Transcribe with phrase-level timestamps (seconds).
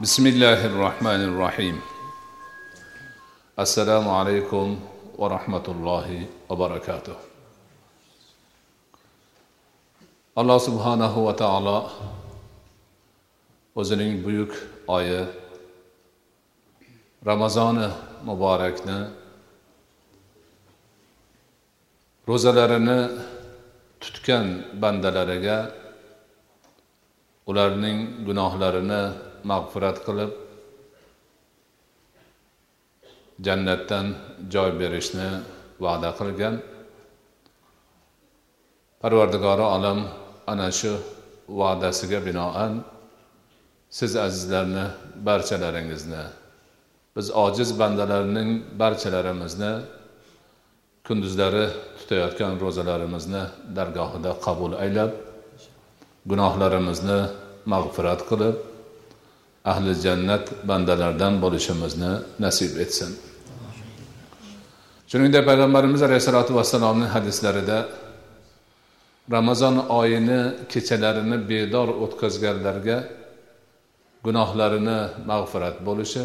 [0.00, 1.76] بسم الله الرحمن الرحيم
[3.58, 4.66] السلام عليكم
[5.18, 6.08] ورحمة الله
[6.48, 7.16] وبركاته
[10.40, 11.78] alloh subhanahu va taolo
[13.76, 14.52] o'zining buyuk
[14.88, 15.26] oyi
[17.26, 17.88] ramazoni
[18.24, 18.98] muborakni
[22.28, 23.00] ro'zalarini
[24.00, 24.46] tutgan
[24.82, 25.58] bandalariga
[27.50, 30.31] ularning gunohlarini mag'firat qilib
[33.45, 34.05] jannatdan
[34.53, 35.29] joy berishni
[35.83, 36.55] va'da qilgan.
[39.01, 39.99] Parvardigori olam
[40.51, 40.93] ana shu
[41.59, 42.73] va'dasiga binoan
[43.97, 44.85] siz azizlarni
[45.27, 46.23] barchalaringizni
[47.15, 48.49] biz ojiz bandalarning
[48.81, 49.71] barchalarimizni
[51.07, 51.65] kunduzlari
[51.99, 53.43] tutayotgan ro'zalarimizni
[53.77, 55.11] dargohida qabul aylab
[56.31, 57.19] gunohlarimizni
[57.73, 58.55] mag'firat qilib
[59.71, 62.11] ahli jannat bandalardan bo'lishimizni
[62.43, 63.11] nasib etsin.
[65.09, 67.77] Shuningdek payg'ambarimiz alayhissalotu vassalomning hadislarida
[69.35, 72.97] ramazon oyini kechalarini bedor o'tkazganlarga
[74.25, 76.23] gunohlarini mag'firat bo'lishi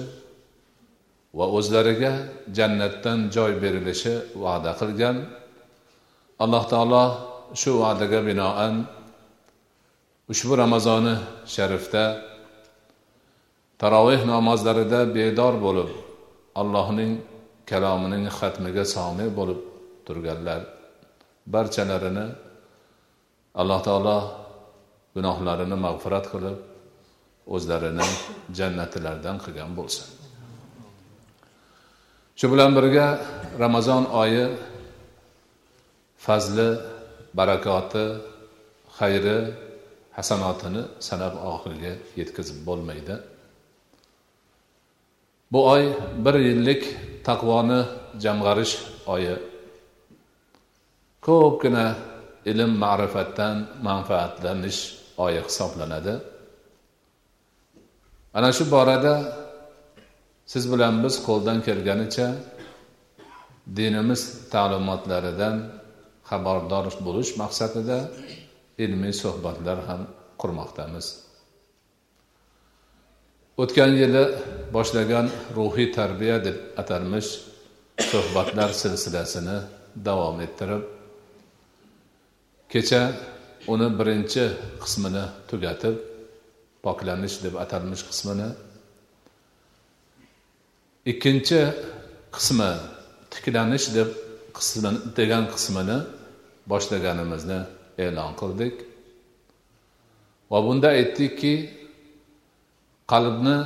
[1.39, 2.13] va o'zlariga
[2.57, 5.17] jannatdan joy berilishi va'da qilgan.
[6.45, 7.05] Alloh taolo
[7.61, 8.75] shu va'daga binoan
[10.33, 11.15] ushbu ramazoni
[11.55, 12.05] sharifda
[13.81, 15.91] taroveh namozlarida bedor bo'lib
[16.61, 17.13] allohning
[17.71, 19.61] kalomining xatmiga somi bo'lib
[20.07, 20.61] turganlar
[21.55, 22.27] barchalarini
[23.61, 24.19] alloh taolo
[25.17, 26.59] gunohlarini mag'firat qilib
[27.55, 28.07] o'zlarini
[28.59, 30.07] jannatlardan qilgan bo'lsin.
[32.39, 33.07] Shu bilan birga
[33.63, 34.47] ramazon oyi
[36.27, 36.69] fazli
[37.39, 38.05] barakoti
[38.99, 39.39] xayri
[40.17, 43.15] hasanotini sanab oxiriga yetkazib bo'lmaydi.
[45.53, 45.85] Bu oy
[46.25, 46.83] bir yillik
[47.27, 47.81] taqvoni
[48.25, 48.75] jamg'arish
[49.15, 49.37] oyi.
[51.27, 51.87] Ko'pgina
[52.51, 53.57] ilm ma'rifatdan
[53.89, 54.81] manfaatlanish
[55.25, 56.15] oyi hisoblanadi.
[58.37, 59.15] Ana shu borada
[60.53, 62.29] siz bilan biz qo'ldan kelganicha
[63.79, 64.23] dinimiz
[64.53, 65.57] ta'limotlaridan
[66.31, 67.99] xabardor bo'lish maqsadida
[68.85, 70.03] ilmiy suhbatlar ham
[70.41, 71.07] qurmoqdamiz.
[73.63, 74.25] O'tgan yili
[74.75, 75.27] boshlagan
[75.57, 77.31] ruhiy tarbiya deb atalmish
[78.11, 79.59] suhbatlar silsilasini
[80.07, 80.85] davom ettirib
[82.73, 83.03] kecha
[83.73, 84.45] uni birinchi
[84.83, 85.97] qismini tugatib
[86.85, 88.49] poklanish deb atalmish qismini
[91.13, 91.61] ikkinchi
[92.37, 92.71] qismi
[93.33, 94.09] tiklanish deb
[94.57, 95.99] qismi degan qismini
[96.71, 97.61] boshlaganimizni
[98.05, 98.75] e'lon qildik.
[100.51, 101.55] Va bunda aytdikki
[103.11, 103.59] qalbni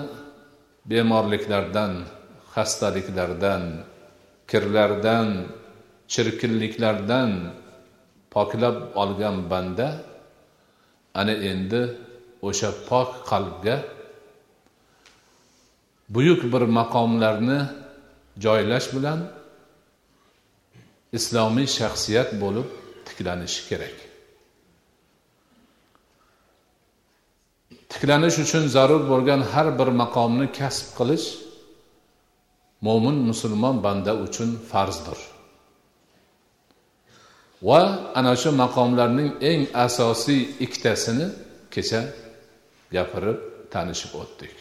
[0.90, 1.92] bemorliklardan
[2.54, 3.62] xastaliklardan
[4.50, 5.28] kirlardan
[6.12, 7.30] chirkinliklardan
[8.34, 9.88] poklab olgan banda
[11.20, 11.82] ana endi
[12.48, 13.76] o'sha pok qalbga
[16.14, 17.60] buyuk bir maqomlarni
[18.44, 19.20] joylash bilan
[21.18, 22.68] islomiy shaxsiyat bo'lib
[23.06, 23.96] tiklanishi kerak.
[27.90, 31.26] Tiklanish uchun zarur bo'lgan har bir maqomni kasb qilish
[32.86, 35.18] mo'min musulmon banda uchun farzdir.
[37.68, 37.80] Va
[38.18, 41.26] ana shu maqomlarning eng asosiy ikkitasini
[41.74, 42.00] kecha
[42.94, 43.38] gapirib
[43.72, 44.54] tanishib o'tdik.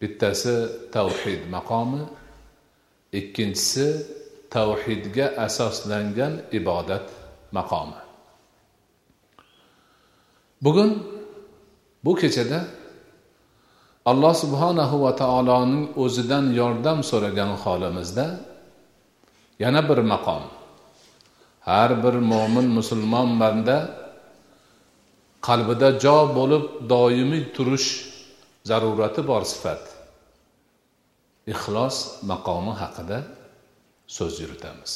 [0.00, 0.54] Bittasi
[0.94, 2.02] tavhid maqomi
[3.18, 3.86] ikkinchisi
[4.54, 7.06] tavhidga asoslangan ibodat
[7.56, 8.00] maqomi.
[10.64, 10.90] Bugun
[12.04, 12.60] bu kechada
[14.10, 18.26] alloh subhanahu va taoloning o'zidan yordam so'ragan holimizda
[19.62, 20.42] yana bir maqom.
[21.60, 23.78] Har bir mo'min musulmon banda
[25.46, 27.88] qalbida jo bo'lib doimiy turish
[28.68, 29.82] zarurati bor sifat.
[31.52, 31.96] Ixlos
[32.30, 33.18] maqomi haqida
[34.16, 34.92] so'z yuritamiz.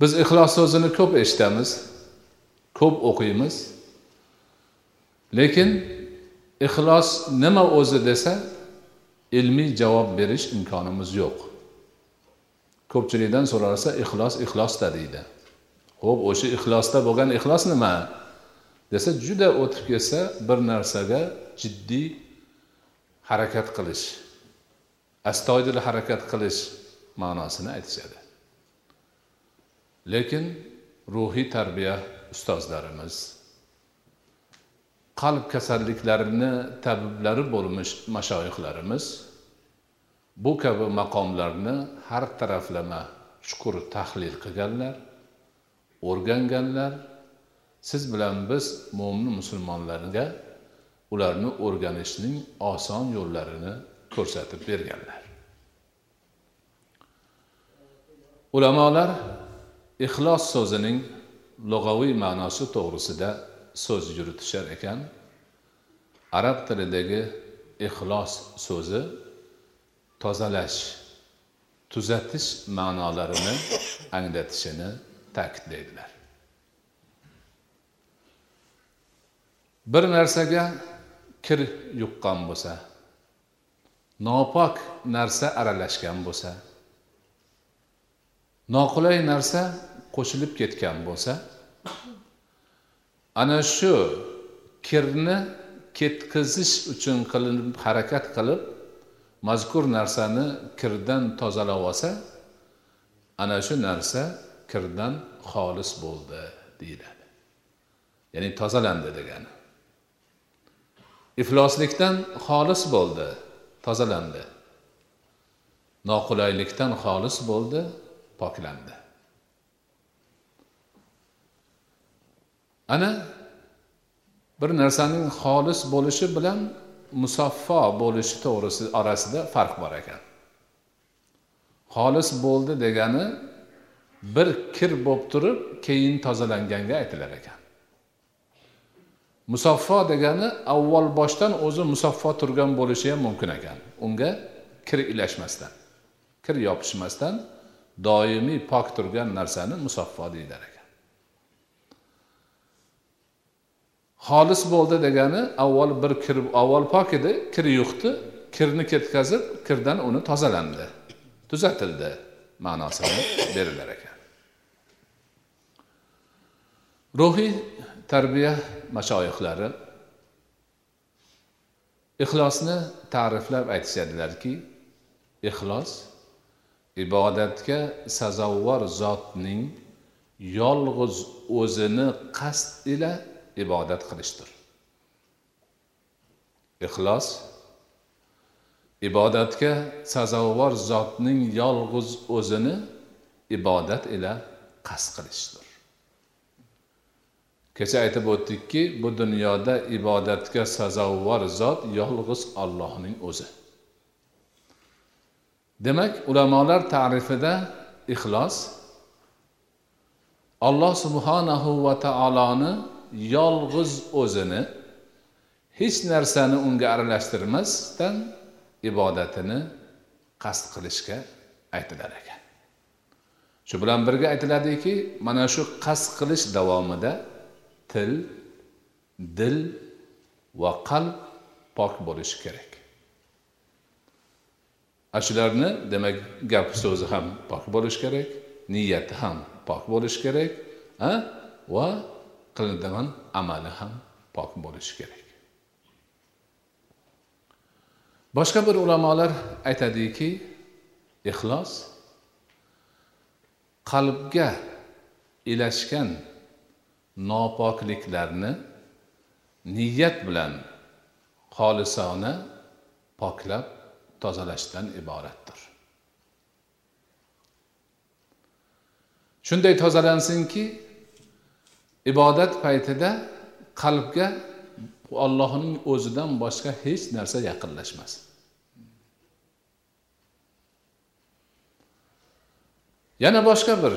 [0.00, 1.70] Biz ixlos so'zini ko'p eshitamiz
[2.78, 3.77] ko'p o'qiymiz.
[5.32, 5.70] Lekin
[6.60, 8.38] ixlos nima o'zi desa
[9.32, 11.38] ilmiy javob berish imkonimiz yo'q.
[12.92, 15.20] Ko'pchilikdan so'ralsa ixlos ixlosda deydi.
[16.04, 17.92] Ho'p o'sha ixlosda bo'lgan ixlos nima?
[18.92, 21.20] Desa juda o'tib ketsa bir narsaga
[21.60, 22.16] jiddiy
[23.28, 24.04] harakat qilish
[25.24, 26.60] astoydil harakat qilish
[27.20, 28.18] ma'nosini aytishadi.
[30.12, 30.44] Lekin
[31.14, 32.00] ruhiy tarbiya
[32.32, 33.37] ustozlarimiz
[35.22, 36.52] qalb kasalliklarini
[36.84, 39.04] tabiblari bo'lmish mashoyihlarimiz
[40.44, 41.76] bu kabi maqomlarni
[42.08, 43.02] har taraflama
[43.48, 44.94] chuqur tahlil qilganlar
[46.10, 46.92] o'rganganlar.
[47.80, 48.64] Siz bilan biz
[48.98, 50.24] mo'min musulmonlarga
[51.14, 52.36] ularni o'rganishning
[52.72, 53.72] oson yo'llarini
[54.14, 55.22] ko'rsatib berganlar.
[58.56, 59.10] Ulamolar
[60.06, 60.98] ixlos so'zining
[61.72, 63.30] lug'aviy ma'nosi to'g'risida
[63.84, 64.98] so'z yuritishar ekan.
[66.38, 67.22] Arab tilidagi
[67.86, 68.32] ixlos
[68.66, 69.02] so'zi
[70.22, 70.78] tozalash
[71.92, 72.48] tuzatish
[72.78, 73.54] ma'nolarini
[74.18, 74.90] anglatishini
[75.36, 76.10] ta'kidlaydilar.
[79.92, 80.64] Bir narsaga
[81.46, 81.60] kir
[82.02, 82.72] yuqqan bo'lsa
[84.26, 84.74] nopok
[85.16, 86.50] narsa aralashgan bo'lsa
[88.74, 89.60] noqulay narsa
[90.16, 91.32] qo'shilib ketgan bo'lsa
[93.42, 93.94] ana shu
[94.88, 95.36] kirni
[95.98, 98.60] ketkazish uchun qilinib harakat qilib
[99.48, 100.46] mazkur narsani
[100.80, 102.10] kirdan tozalab olsa
[103.42, 104.22] ana shu narsa
[104.70, 105.12] kirdan
[105.50, 106.42] xolis bo'ldi
[106.80, 107.24] deyiladi.
[108.34, 109.50] Ya'ni tozalandi degani.
[111.42, 112.14] Ifloslikdan
[112.46, 113.28] xolis bo'ldi
[113.86, 114.42] tozalandi.
[116.10, 117.80] Noqulaylikdan xolis bo'ldi
[118.40, 118.94] poklandi.
[122.94, 123.10] Ana
[124.60, 126.58] bir narsaning xolis bo'lishi bilan
[127.22, 130.20] musaffo bo'lishi to'g'risi orasida farq bor ekan.
[131.94, 133.24] Xolis bo'ldi degani
[134.36, 137.58] bir kir bo'lib turib keyin tozalanganga aytilar ekan.
[139.52, 143.78] Musaffo degani avval boshdan o'zi musaffo turgan bo'lishi ham mumkin ekan.
[144.06, 144.30] Unga
[144.88, 145.72] kir ilashmasdan
[146.44, 147.34] kir yopishmasdan
[148.08, 150.77] doimiy pok turgan narsani musaffo deydilar ekan.
[154.28, 158.10] Xolis bo'ldi degani avval bir kir avval pok edi kir yuqdi
[158.56, 160.86] kirni ketkazib kirdan uni tozalandi.
[161.50, 162.10] Tuzatildi
[162.66, 163.22] ma'nosini
[163.56, 164.16] berilar ekan.
[167.20, 167.52] Ruhiy
[168.12, 168.54] tarbiya
[168.96, 169.68] mashoyihlari
[172.24, 172.76] ixlosni
[173.14, 174.52] ta'riflab aytishadilarki
[175.50, 175.90] ixlos
[177.04, 177.80] ibodatga
[178.18, 179.62] sazovor zotning
[180.60, 181.16] yolg'iz
[181.60, 182.08] o'zini
[182.38, 183.12] qasd ila
[183.64, 184.48] ibodat qilishdir.
[186.86, 187.26] Ixlos
[189.08, 189.72] ibodatga
[190.14, 192.76] sazovor zotning yolg'iz o'zini
[193.56, 194.32] ibodat ila
[194.88, 195.66] qasd qilishdir.
[197.78, 203.46] Kecha aytib o'tdikki bu dunyoda ibodatga sazovor zot yolg'iz ollohning o'zi.
[205.86, 207.52] Demak ulamolar ta'rifida
[208.14, 208.56] ixlos
[210.68, 212.72] alloh subhanahu va taoloni
[213.12, 214.62] yolg'iz o'zini
[215.80, 218.16] hech narsani unga aralashtirmasdan
[218.90, 219.58] ibodatini
[220.42, 221.18] qasd qilishga
[221.76, 222.40] aytilar ekan.
[223.68, 224.94] Shu bilan birga aytiladiki
[225.26, 227.12] mana shu qasd qilish davomida
[227.92, 228.12] til
[229.38, 229.58] dil
[230.62, 231.16] va qalb
[231.76, 232.70] pok bo'lishi kerak.
[235.12, 236.16] Ana shularni demak
[236.52, 238.28] gap so'zi ham pok bo'lishi kerak
[238.72, 239.36] niyati ham
[239.68, 240.52] pok bo'lishi kerak
[241.74, 241.88] va
[242.58, 243.06] qiladigan
[243.40, 243.92] amali ham
[244.34, 245.24] pok bo'lishi kerak.
[248.36, 249.30] Boshqa bir ulamolar
[249.70, 250.28] aytadiki
[251.30, 251.70] ixlos
[253.90, 254.48] qalbga
[255.52, 256.08] ilashgan
[257.30, 258.52] nopokliklarni
[259.76, 260.52] niyat bilan
[261.56, 262.32] xolisona
[263.20, 263.66] poklab
[264.22, 265.58] tozalashdan iboratdir.
[269.48, 270.64] Shunday tozalansinki
[272.10, 273.10] ibodat paytida
[273.82, 274.26] qalbga
[275.24, 278.22] ollohning o'zidan boshqa hech narsa yaqinlashmasin
[283.24, 283.94] yana boshqa bir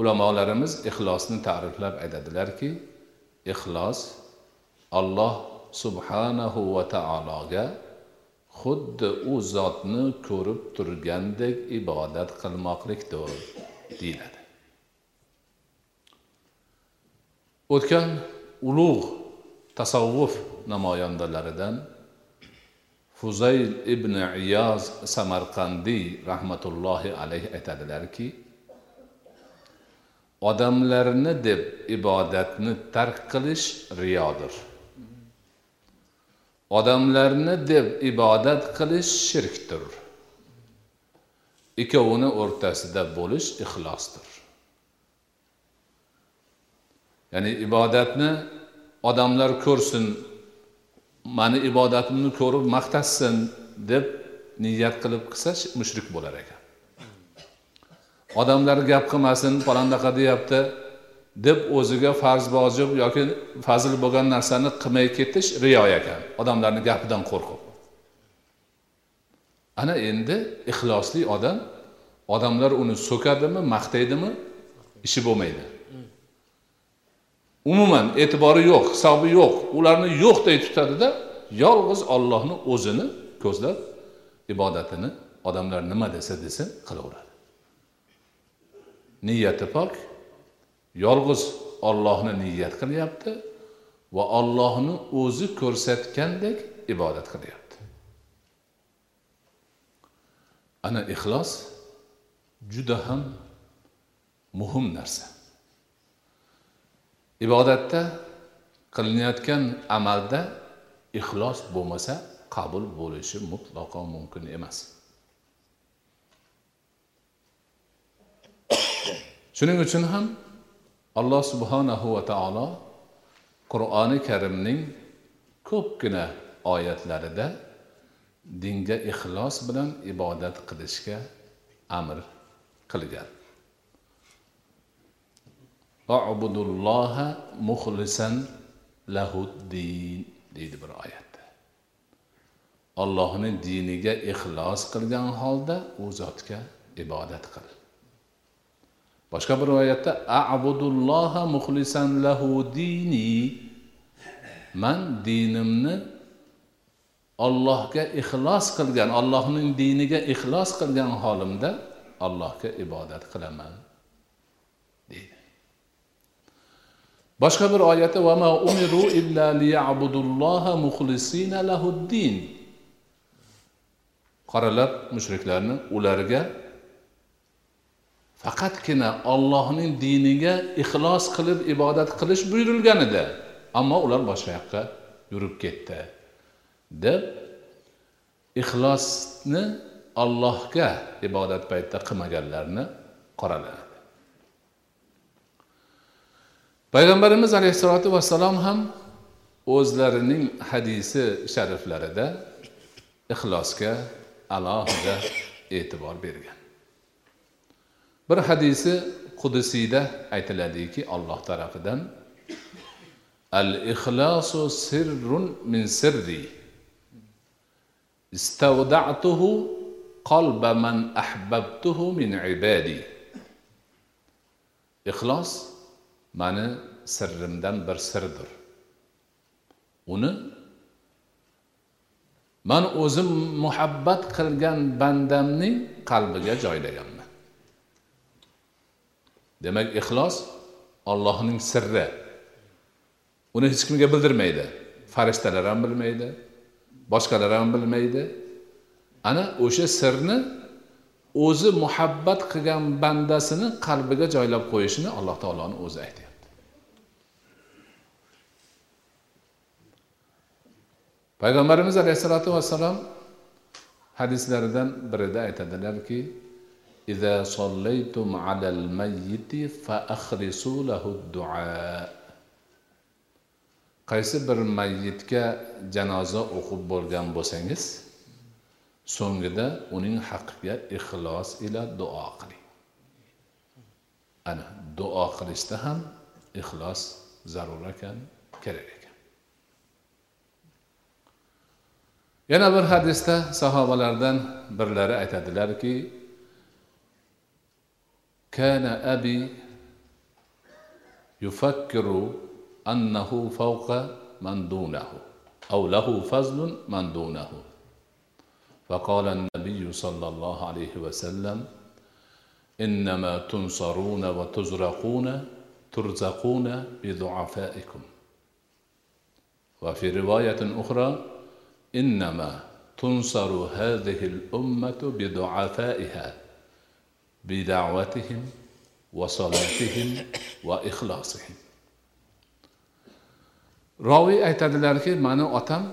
[0.00, 2.70] ulamolarimiz ixlosni ta'riflab aytadilarki
[3.52, 3.98] ixlos
[5.00, 5.34] alloh
[5.82, 7.64] subhanahu va taologa
[8.60, 13.30] xuddi u zotni ko'rib turgandek ibodat qilmoqlikdir
[14.00, 14.41] deyiladi.
[17.74, 18.10] O'tgan
[18.68, 19.06] ulug'
[19.78, 20.34] tasavvuf
[20.72, 21.74] namoyandalaridan
[23.18, 24.14] fuzayl ibn
[24.44, 24.82] iyoz
[25.14, 28.26] samarqandiy rahmatullohi alayhi aytadilarki
[30.50, 31.60] odamlarni deb
[31.96, 33.66] ibodatni tark qilish
[34.00, 34.54] riyodir.
[36.78, 39.84] Odamlarni deb ibodat qilish shirkdir.
[41.82, 44.31] Ikkovini o'rtasida bo'lish ixlosdir.
[47.32, 48.30] Ya'ni ibodatni
[49.10, 50.04] odamlar ko'rsin
[51.38, 53.36] mani ibodatimni ko'rib maqtashsin
[53.90, 54.04] deb
[54.64, 56.60] niyat qilib qilsa mushrik bo'lar ekan.
[58.40, 60.60] Odamlar gap qilmasin palondaqa deyapti
[61.46, 63.22] deb o'ziga farz vojib yoki
[63.66, 67.60] fazil bo'lgan narsani qilmay ketish riyo ekan odamlarni gapidan qo'rqib.
[69.82, 70.36] Ana endi
[70.72, 71.58] ixlosli odam
[72.34, 74.30] odamlar uni so'kadimi maqtaydimi
[75.06, 75.64] ishi bo'lmaydi.
[77.64, 81.08] Umuman e'tibori yo'q hisobi yo'q ularni yo'qday tutadida
[81.64, 83.06] yolg'iz ollohni o'zini
[83.42, 83.78] ko'zlab
[84.52, 85.08] ibodatini
[85.48, 87.32] odamlar nima desa desin qilaveradi.
[89.26, 89.92] Niyati pok
[91.04, 91.42] yolg'iz
[91.88, 93.32] ollohni niyat qilyapti
[94.16, 96.58] va ollohni o'zi ko'rsatgandek
[96.94, 97.76] ibodat qilyapti.
[100.86, 101.50] Ana ixlos
[102.74, 103.22] juda ham
[104.60, 105.26] muhim narsa.
[107.46, 108.00] Ibodatda
[108.94, 109.62] qilinayotgan
[109.96, 110.40] amalda
[111.20, 112.14] ixlos bo'lmasa
[112.56, 114.76] qabul bo'lishi mutlaqo mumkin emas.
[119.56, 120.24] Shuning uchun ham
[121.20, 122.66] alloh subhanahu va taolo
[123.72, 124.80] qur'oni karimning
[125.70, 126.24] ko'pgina
[126.74, 127.46] oyatlarida
[128.62, 131.18] dinga ixlos bilan ibodat qilishga
[131.98, 132.18] amr
[132.92, 133.28] qilgan.
[137.68, 138.34] Muxlisan
[139.08, 140.20] lahuddin
[140.56, 141.42] deydi bir oyatda.
[143.02, 146.58] Ollohni diniga ixlos qilgan holda u zotga
[147.04, 147.68] ibodat qil.
[149.32, 153.32] Boshqa bir oyatda abudulloha muxlisan lahu dini
[154.82, 155.94] man dinimni
[157.46, 161.70] ollohga ixlos qilgan ollohning diniga ixlos qilgan holimda
[162.26, 163.72] allohga ibodat qilaman.
[167.42, 172.34] Boshqa bir oyatda vama umiru illa liyabudulloha muxlisina lahuddin.
[174.52, 176.40] Qoralab mushriklarni ularga
[178.42, 183.24] faqatgina ollohning diniga ixlos qilib ibodat qilish buyurilgan edi
[183.80, 184.82] ammo ular boshqa yoqqa
[185.32, 186.00] yurib ketdi
[187.04, 187.22] deb
[188.62, 189.62] ixlosni
[190.24, 190.88] ollohga
[191.28, 192.84] ibodat paytida qilmaganlarni
[193.40, 193.91] qoraladi
[196.92, 198.78] payg'ambarimiz alayhissalotu vassalom ham
[199.76, 202.26] o'zlarining hadisi shariflarida
[203.34, 203.92] ixlosga
[204.56, 205.16] alohida
[205.78, 206.58] e'tibor bergan.
[208.28, 208.94] Bir hadisi
[209.42, 210.00] qudusiyda
[210.36, 212.00] aytiladiki olloh tarafidan
[213.60, 216.42] al ixlosu sirrun min sirri
[218.36, 219.50] istavdatuhu
[220.30, 222.98] qalba man ahbabtuhu min ibadi.
[225.12, 225.71] Ixlos
[226.34, 226.66] mani
[227.04, 228.48] sirrimdan bir sirdir.
[230.06, 230.30] Uni
[232.64, 233.30] man o'zim
[233.64, 235.76] muhabbat qilgan bandamning
[236.10, 237.28] qalbiga joylaganman.
[239.64, 240.36] Demak ixlos
[241.12, 242.06] ollohning sirri.
[243.54, 244.64] Uni hech kimga bildirmaydi.
[245.14, 246.28] Farishtalar ham bilmaydi
[247.12, 248.22] boshqalar ham bilmaydi.
[249.24, 250.36] Ana o'sha sirni
[251.46, 256.21] o'zi muhabbat qilgan bandasini qalbiga joylab qo'yishini alloh taoloni o'zi aytyapti
[261.43, 262.97] payg'ambarimiz alayhissalotu vassalom
[264.19, 266.19] hadislaridan birida aytadilarki
[267.07, 269.51] إذا صليتم على الميت
[269.85, 272.17] فأخلصوا له الدعاء
[274.07, 275.43] qaysi bir mayyitga
[275.91, 277.83] janoza o'qib bo'lgan bo'lsangiz
[279.15, 279.65] so'ngida
[279.97, 282.63] uning haqqiga ixlos ila duo qiling
[284.51, 284.65] ana
[284.99, 285.99] duo qilishda ham
[286.61, 287.01] ixlos
[287.53, 288.17] zarur ekan
[288.63, 289.00] kerak ekan
[292.49, 294.37] yana bir hadisda sahobalardan
[294.79, 295.93] birlari aytadilarki
[298.57, 299.39] كان أبي
[301.41, 302.07] يفكر
[302.87, 303.89] أنه فوق
[304.41, 305.07] من دونه
[305.71, 307.49] أو له فضل من دونه
[308.89, 311.65] فقال النبي صلى الله عليه وسلم
[312.81, 315.27] إنما تنصرون وتزرقون
[315.91, 316.67] ترزقون
[317.03, 318.01] بضعفائكم
[319.81, 321.07] وفي رواية أخرى
[321.95, 322.51] إنما
[322.97, 326.27] تنصر هذه الأمة بضعفائها
[327.43, 328.41] بدعوتهم
[329.13, 330.09] وصلاتهم
[330.63, 331.55] وإخلاصهم
[333.99, 335.83] roviy aytadilarki mani otam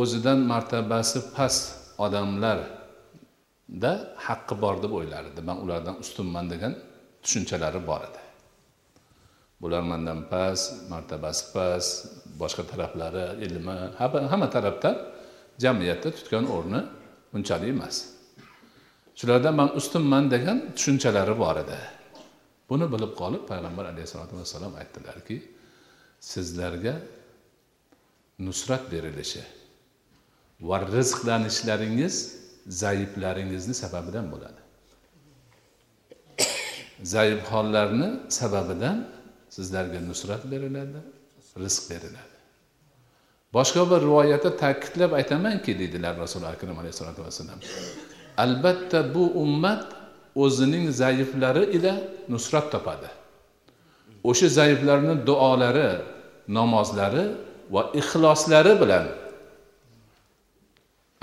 [0.00, 1.62] o'zidan martabasi past
[2.04, 3.92] odamlarda
[4.26, 6.72] haqqi bor deb o'ylar edi man ulardan ustunman degan
[7.22, 8.20] tushunchalari bor edi
[9.60, 11.90] bular mandan past martabasi past
[12.40, 13.76] boshqa taraflari ilmi
[14.30, 14.94] hamma tarafdan
[15.63, 16.81] jamiyatda tutgan o'rni
[17.35, 17.95] unchalik emas.
[19.19, 21.79] Shulardan man ustunman degan tushunchalari bor edi.
[22.69, 25.37] Buni bilib qolib payg'ambar alayhissalotu vassalom aytdilarki
[26.31, 26.95] sizlarga
[28.47, 29.43] nusrat berilishi
[30.69, 32.15] va rizqlanishlaringiz
[32.81, 34.61] zaiflaringizni sababidan bo'ladi.
[37.13, 38.09] Zaif hollarni
[38.39, 38.97] sababidan
[39.55, 40.99] sizlarga nusrat beriladi
[41.63, 42.34] rizq beriladi.
[43.55, 47.59] Boshqa bir rivoyatda ta'kidlab aytamanki deydilar rasuli akram alayhissalotu vassalam
[48.45, 49.85] albatta bu ummat
[50.43, 51.93] o'zining zaiflari ila
[52.33, 53.09] nusrat topadi.
[54.29, 55.89] O'sha zaiflarni duolari
[56.57, 57.25] namozlari
[57.73, 59.05] va ixloslari bilan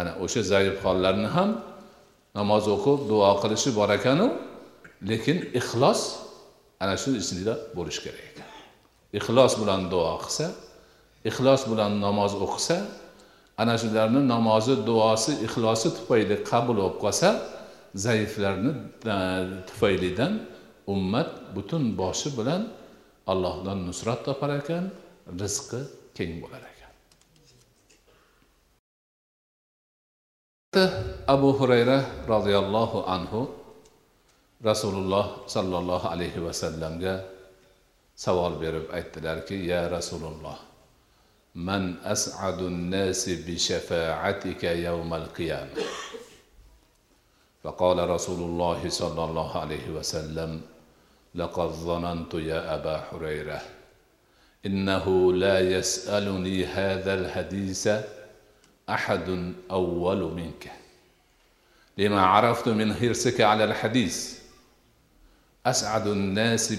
[0.01, 1.51] ana o'sha zaif hollarni ham
[2.39, 4.27] namoz o'qib duo qilishi bor ekanu
[5.11, 6.01] lekin ixlos
[6.83, 8.49] ana shu ichida bo'lishi kerak ekan.
[9.19, 10.47] Ixlos bilan duo qilsa
[11.31, 12.79] ixlos bilan namoz o'qisa
[13.63, 17.31] ana shularni namozi duosi ixlosi tufayli qabul bo'lib qolsa
[18.05, 18.73] zaiflarni
[19.15, 19.17] e,
[19.69, 20.33] tufaylidan
[20.95, 22.63] ummat butun boshi bilan
[23.33, 24.85] allohdan nusrat topar ekan
[25.41, 25.81] rizqi
[26.17, 26.93] keng bo'lar ekan.
[31.35, 31.99] Abu hurayra
[32.33, 33.41] roziyallohu anhu
[34.69, 37.15] rasululloh sollallohu alayhi vasallamga
[38.25, 40.72] savol berib aytdilarki ya rasululloh
[42.05, 45.83] as'adu nnasi bi shafa'atika yawmal qiyamah
[47.63, 50.61] فقال رسول الله صلى الله عليه وسلم
[51.35, 53.63] لقد ظننت يا أبا هريره
[54.67, 57.89] إنه لا يسألني هذا الحديث
[58.91, 60.73] أحد أول منك.
[61.99, 64.39] لما عرفت من حرصك على الحديث
[65.67, 66.73] أسعد الناس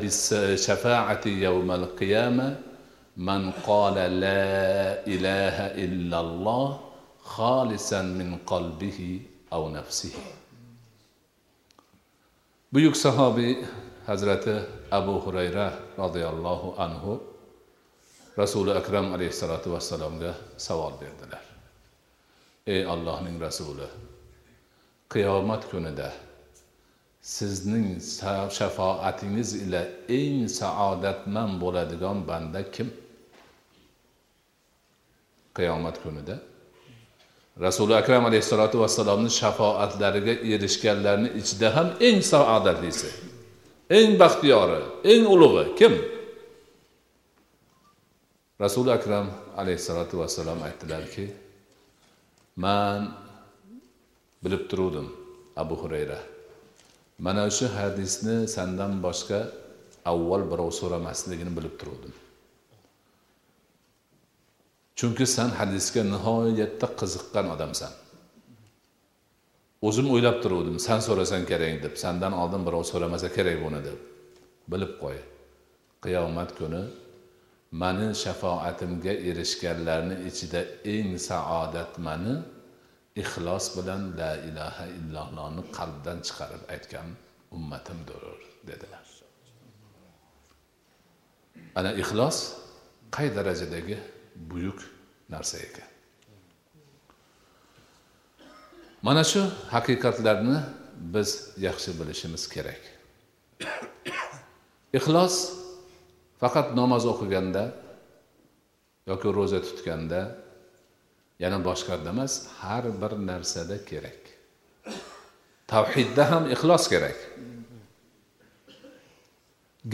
[0.00, 2.60] بالشفاعة يوم القيامة
[3.16, 6.80] man qala la ilaha illalloh
[7.22, 10.22] xolisan min qalbihi av nafsihi.
[12.72, 13.62] Buyuk sahobiy
[14.06, 14.54] hazrati
[14.90, 17.20] abu hurayra roziyallohu anhu
[18.36, 21.42] rasuli akram alayhissalotu vassalomga savol berdilar.
[22.66, 23.86] Ey allohning rasuli
[25.12, 26.10] qiyomat kunida
[27.22, 28.00] sizning
[28.58, 33.03] shafoatingiz ila eng saodatmand bo'ladigan banda kim?
[35.56, 36.36] Qiyomat kunida.
[37.60, 43.10] Rasuli akram alayhissalotu vassalomni shafoatlariga erishganlarni ichida ham eng saodatlisi
[43.98, 45.94] eng baxtiyori eng ulug'i kim?
[48.64, 49.26] Rasuli akram
[49.60, 51.26] alayhissalotu vassalom aytdilarki
[52.56, 53.00] man
[54.42, 55.08] bilib turuvdim
[55.56, 56.18] abu hurayra.
[57.18, 59.40] Mana shu hadisni sandan boshqa
[60.12, 62.23] avval birov so'ramasligini bilib turuvdim.
[64.98, 67.92] Chunki san hadisga nihoyatda qiziqqan odamsan.
[69.88, 73.98] O'zim o'ylab turuvdim san so'rasang kerak deb sandan oldin birov so'ramasa kerak buni deb.
[74.72, 75.18] Bilib qo'y.
[76.04, 76.82] Qiyomat kuni
[77.82, 80.60] mani shafoatimga erishganlarni ichida
[80.94, 82.34] eng saodatmani
[83.22, 87.08] ixlos bilan la ilaha illallohni qalbdan chiqarib aytgan
[87.56, 88.22] ummatimdir
[88.68, 89.06] dedilar.
[91.78, 92.36] Ana ixlos
[93.14, 93.96] qay darajadagi
[94.34, 94.80] buyuk
[95.30, 95.88] narsa ekan
[99.04, 99.42] mana shu
[99.74, 100.58] haqiqatlarni
[101.14, 101.30] biz
[101.66, 102.82] yaxshi bilishimiz kerak.
[104.98, 105.34] Ixlos
[106.40, 107.64] faqat namoz o'qiganda
[109.10, 110.20] yoki ro'za tutganda
[111.42, 114.20] yana boshqada emas har bir narsada kerak.
[115.72, 117.18] Tavhidda ham ixlos kerak.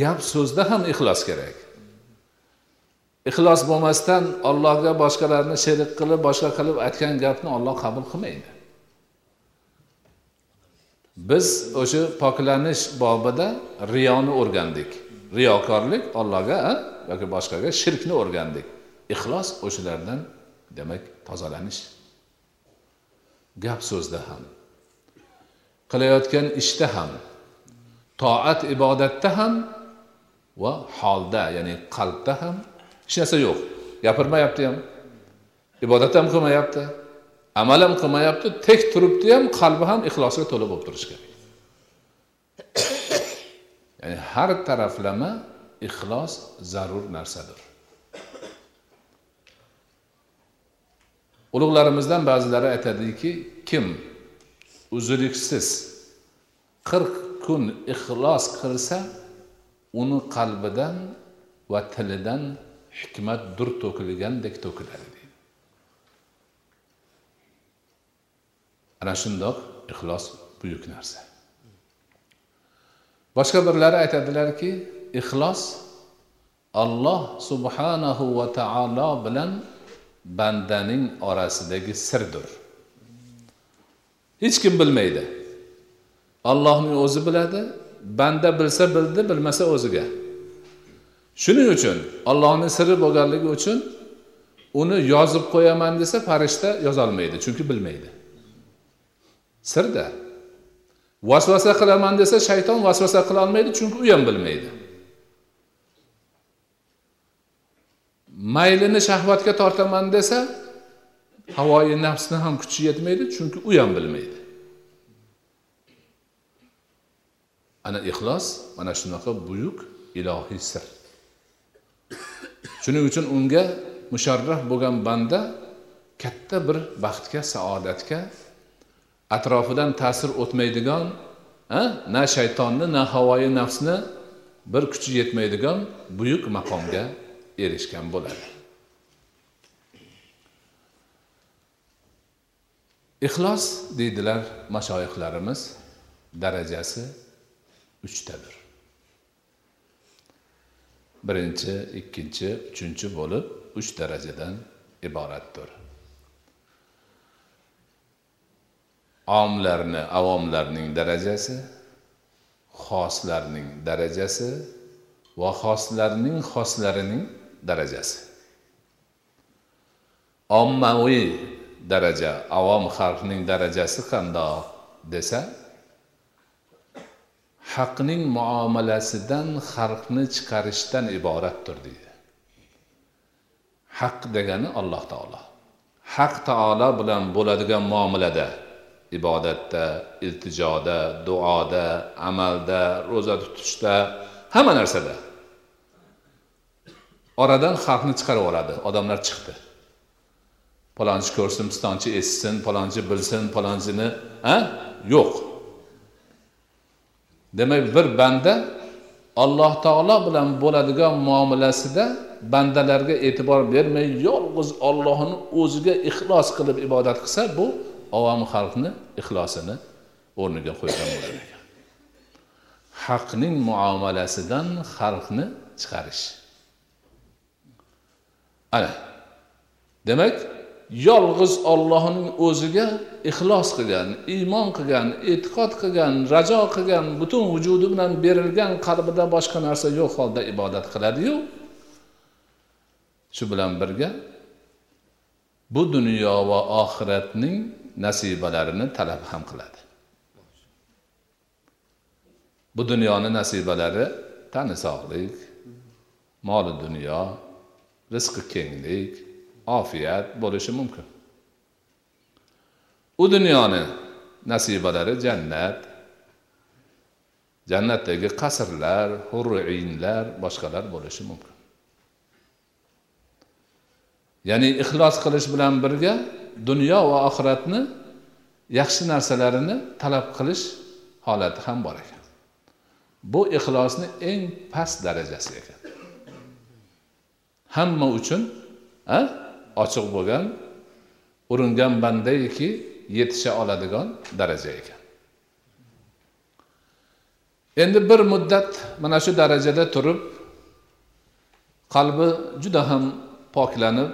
[0.00, 1.56] Gap so'zda ham ixlos kerak.
[3.28, 8.50] Ixlos bo'lmasdan ollohga boshqalarni sherik qilib boshqa qilib aytgan gapni olloh qabul qilmaydi.
[11.30, 11.46] Biz
[11.82, 13.48] o'sha poklanish bobida
[13.94, 14.90] riyoni o'rgandik.
[15.38, 16.58] Riyokorlik ollohga
[17.10, 18.66] yoki boshqaga shirkni o'rgandik.
[19.14, 20.20] Ixlos o'shalardan
[20.78, 21.80] demak tozalanish.
[23.64, 24.42] Gap so'zda ham
[25.90, 27.10] qilayotgan ishda ham
[28.22, 29.52] toat ibodatda ham
[30.62, 32.56] va holda ya'ni qalbda ham
[33.10, 33.58] hech narsa yo'q.
[34.06, 34.76] Gapirmayapti ham.
[35.82, 36.82] Ibodat ham qilmayapti.
[37.54, 38.48] Amal ham qilmayapti.
[38.66, 41.24] Tek turibdi ham qalbi ham ixlosga to'la bo'lib turishi kerak.
[44.02, 45.30] Ya'ni har taraflama
[45.88, 46.32] ixlos
[46.72, 47.58] zarur narsadir.
[51.56, 53.30] Ulug'larimizdan ba'zilari aytadiki
[53.68, 53.86] kim
[54.96, 55.66] uzluksiz
[56.90, 58.98] qirq kun ixlos qilsa
[60.00, 60.96] uni qalbidan
[61.72, 62.42] va tilidan
[62.98, 65.34] hikmat dur to'kilgandek to'kiladi deydi.
[69.00, 69.56] Ana shundoq
[69.92, 70.24] ixlos
[70.60, 71.20] buyuk narsa.
[73.36, 74.70] Boshqa birlari aytadilarki
[75.20, 75.60] ixlos
[76.74, 79.50] alloh subhanahu va taolo bilan
[80.24, 82.46] bandaning orasidagi sirdir.
[84.42, 85.24] Hech kim bilmaydi.
[86.44, 87.60] Allohning o'zi biladi
[88.20, 90.04] banda bilsa bildi bilmasa o'ziga.
[91.42, 91.98] Shuning uchun
[92.30, 93.78] ollohni siri bo'lganligi uchun
[94.80, 98.08] uni yozib qo'yaman desa farishta yozolmaydi chunki bilmaydi.
[99.72, 100.06] Sirda.
[101.30, 104.68] Vasvasa qilaman desa shayton vasvasa qilolmaydi chunki u ham bilmaydi.
[108.56, 110.38] Maylini shahvatga tortaman desa
[111.56, 114.36] havoyi nafsni ham kuchi yetmaydi chunki u ham bilmaydi.
[117.86, 119.78] Ana ixlos mana shunaqa buyuk
[120.20, 120.99] ilohiy sir.
[122.82, 123.62] Shuning uchun unga
[124.12, 125.40] musharraf bo'lgan banda
[126.22, 128.18] katta bir baxtga saodatga
[129.36, 131.04] atrofidan ta'sir o'tmaydigan
[132.14, 133.96] na shaytonni na havoyi nafsni
[134.72, 135.78] bir kuchi yetmaydigan
[136.18, 137.04] buyuk maqomga
[137.64, 138.46] erishgan bo'ladi.
[143.26, 143.64] Ixlos
[143.98, 144.40] deydilar
[144.76, 145.60] mashoyihlarimiz
[146.42, 147.04] darajasi
[148.06, 148.59] uchtadir
[151.26, 153.44] birinchi ikkinchi uchinchi bo'lib
[153.78, 154.54] uch darajadan
[155.08, 155.68] iboratdir.
[159.40, 161.56] Omlarni avomlarning darajasi
[162.86, 164.50] xoslarning darajasi
[165.40, 167.24] va xoslarning xoslarining
[167.68, 168.18] darajasi.
[170.60, 171.28] Ommaviy
[171.92, 174.64] daraja avom xalqning darajasi qandoq
[175.12, 175.40] desa
[177.74, 182.10] haqning muomalasidan xalqni chiqarishdan iboratdir deydi.
[184.00, 185.40] Haq degani alloh taolo.
[186.16, 188.48] Haq taolo bilan bo'ladigan muomalada
[189.18, 189.84] ibodatda
[190.26, 191.86] iltijoda duoda
[192.28, 193.94] amalda ro'za tutishda
[194.54, 195.14] hamma narsada.
[197.42, 199.52] Oradan xalqni chiqarib yuboradi odamlar chiqdi.
[200.98, 204.08] Palonchi ko'rsin pistonchi eshitsin palonchi bilsin palonchini
[204.54, 204.56] a
[205.14, 205.49] yo'q.
[207.58, 208.52] Demak bir banda
[209.36, 212.04] alloh taolo bilan bo'ladigan muomalasida
[212.52, 217.66] bandalarga e'tibor bermay yolg'iz ollohni o'ziga ixlos qilib ibodat qilsa bu
[218.18, 219.76] ovom xalqni ixlosini
[220.42, 221.60] o'rniga qo'ygan bo'lar ekan.
[223.06, 225.46] Haqning muomalasidan xalqni
[225.80, 226.24] chiqarish.
[228.76, 228.92] Ana.
[230.08, 230.36] Demak
[230.90, 232.86] yolg'iz ollohning o'ziga
[233.30, 239.88] ixlos qilgan iymon qilgan e'tiqod qilgan rajo qilgan butun vujudi bilan berilgan qalbida boshqa narsa
[240.00, 241.34] yo'q holda ibodat qiladiyu?
[243.36, 244.10] Shu bilan birga
[245.74, 247.56] bu dunyo va oxiratning
[248.06, 249.80] nasibalarini talab ham qiladi.
[252.76, 254.06] Bu dunyoni nasibalari
[254.52, 255.36] tani sog'lik
[256.48, 257.20] moli dunyo
[258.14, 259.29] rizqi kenglik
[259.78, 261.06] ofiyat bo'lishi mumkin.
[263.22, 263.82] U dunyoni
[264.52, 265.78] nasibalari jannat
[267.70, 271.54] jannatdagi qasrlar hurriinlar boshqalar bo'lishi mumkin.
[274.48, 276.14] Ya'ni ixlos qilish bilan birga
[276.68, 277.80] dunyo va oxiratni
[278.78, 280.64] yaxshi narsalarini talab qilish
[281.26, 282.22] holati ham bor ekan.
[283.32, 284.40] Bu ixlosni eng
[284.72, 285.78] past darajasi ekan.
[287.76, 288.42] Hamma uchun
[289.18, 289.20] a?
[289.82, 290.44] Ochiq bo'lgan
[291.52, 292.68] uringan bandayki
[293.18, 294.06] yetisha oladigan
[294.38, 295.00] daraja ekan.
[297.82, 298.70] Endi bir muddat
[299.02, 300.20] mana shu darajada turib
[301.94, 302.28] qalbi
[302.62, 303.04] juda ham
[303.56, 304.10] poklanib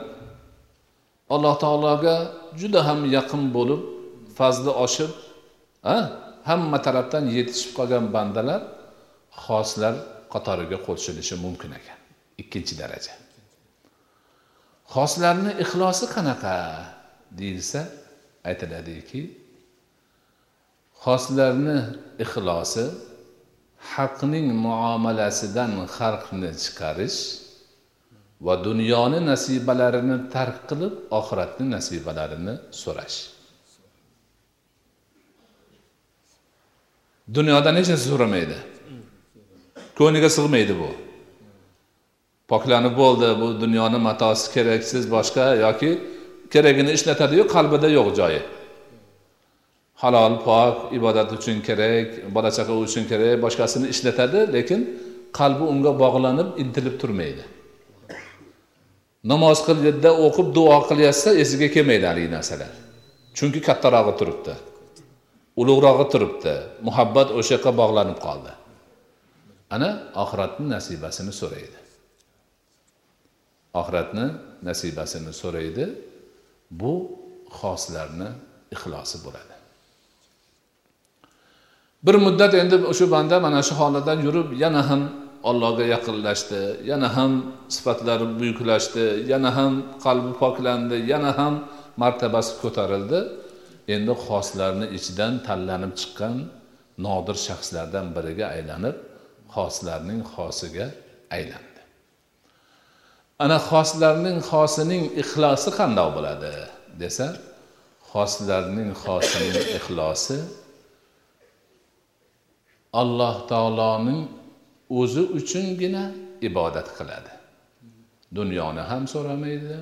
[1.35, 2.17] alloh taologa
[2.61, 3.83] juda ham yaqin bo'lib
[4.39, 5.13] fazli oshib
[6.49, 8.61] hamma tarafdan yetishib qolgan bandalar
[9.45, 9.95] xoslar
[10.33, 11.99] qatoriga qo'shilishi mumkin ekan.
[12.43, 13.13] Ikkinchi daraja.
[14.95, 16.57] Xoslarni ixlosi qanaqa
[17.39, 17.81] deyilsa
[18.49, 19.23] aytiladiki
[21.05, 21.79] xoslarni
[22.25, 22.85] ixlosi
[23.93, 27.21] haqning muomalasidan xalqni chiqarish
[28.47, 33.19] va dunyoni nasibalarini tark qilib oxiratni nasibalarini so'rash.
[37.37, 38.59] Dunyoda narsa so'ramaydi
[39.99, 40.91] ko'ngliga sig'maydi bu.
[42.51, 45.91] Poklanib bo'ldi bu dunyoni matosi keraksiz boshqa yoki
[46.53, 48.41] keragini ishlatadiyu qalbida yo'q joyi.
[50.03, 54.81] Halol pok ibodat uchun kerak bola chaqa uchun kerak boshqasini ishlatadi lekin
[55.39, 57.45] qalbi unga bog'lanib intilib turmaydi.
[59.33, 62.73] Namoz qilganda o'qib duo qilyapsa esiga kelmaydi haligi narsalar.
[63.37, 64.55] Chunki kattarog'i turibdi
[65.61, 66.55] ulug'rog'i turibdi
[66.87, 68.53] muhabbat o'sha yoqqa bog'lanib qoldi.
[69.75, 69.91] Ana
[70.23, 71.86] oxiratni nasibasini so'raydi.
[73.81, 74.27] Oxiratni
[74.69, 75.85] nasibasini so'raydi
[76.81, 76.93] bu
[77.59, 78.29] xoslarni
[78.75, 79.55] ixlosi bo'ladi.
[82.07, 85.03] Bir muddat endi shu banda mana shu holatdan yurib yana ham
[85.51, 86.61] allohga yaqinlashdi
[86.91, 87.33] yana ham
[87.75, 89.73] sifatlari buyuklashdi yana ham
[90.05, 91.55] qalbi poklandi yana ham
[92.03, 93.21] martabasi ko'tarildi.
[93.95, 96.37] Endi xoslarni ichidan tanlanib chiqqan
[97.05, 98.97] nodir shaxslardan biriga aylanib
[99.55, 100.87] xoslarning xosiga
[101.37, 101.66] aylandi
[103.45, 106.53] ana xoslarning xosining ixlosi qandoq bo'ladi
[107.03, 107.27] desa
[108.13, 110.39] xoslarning xosining ixlosi
[113.03, 114.21] alloh taoloning
[115.01, 116.05] o'zi uchungina
[116.49, 117.33] ibodat qiladi.
[118.39, 119.77] Dunyoni ham so'ramaydi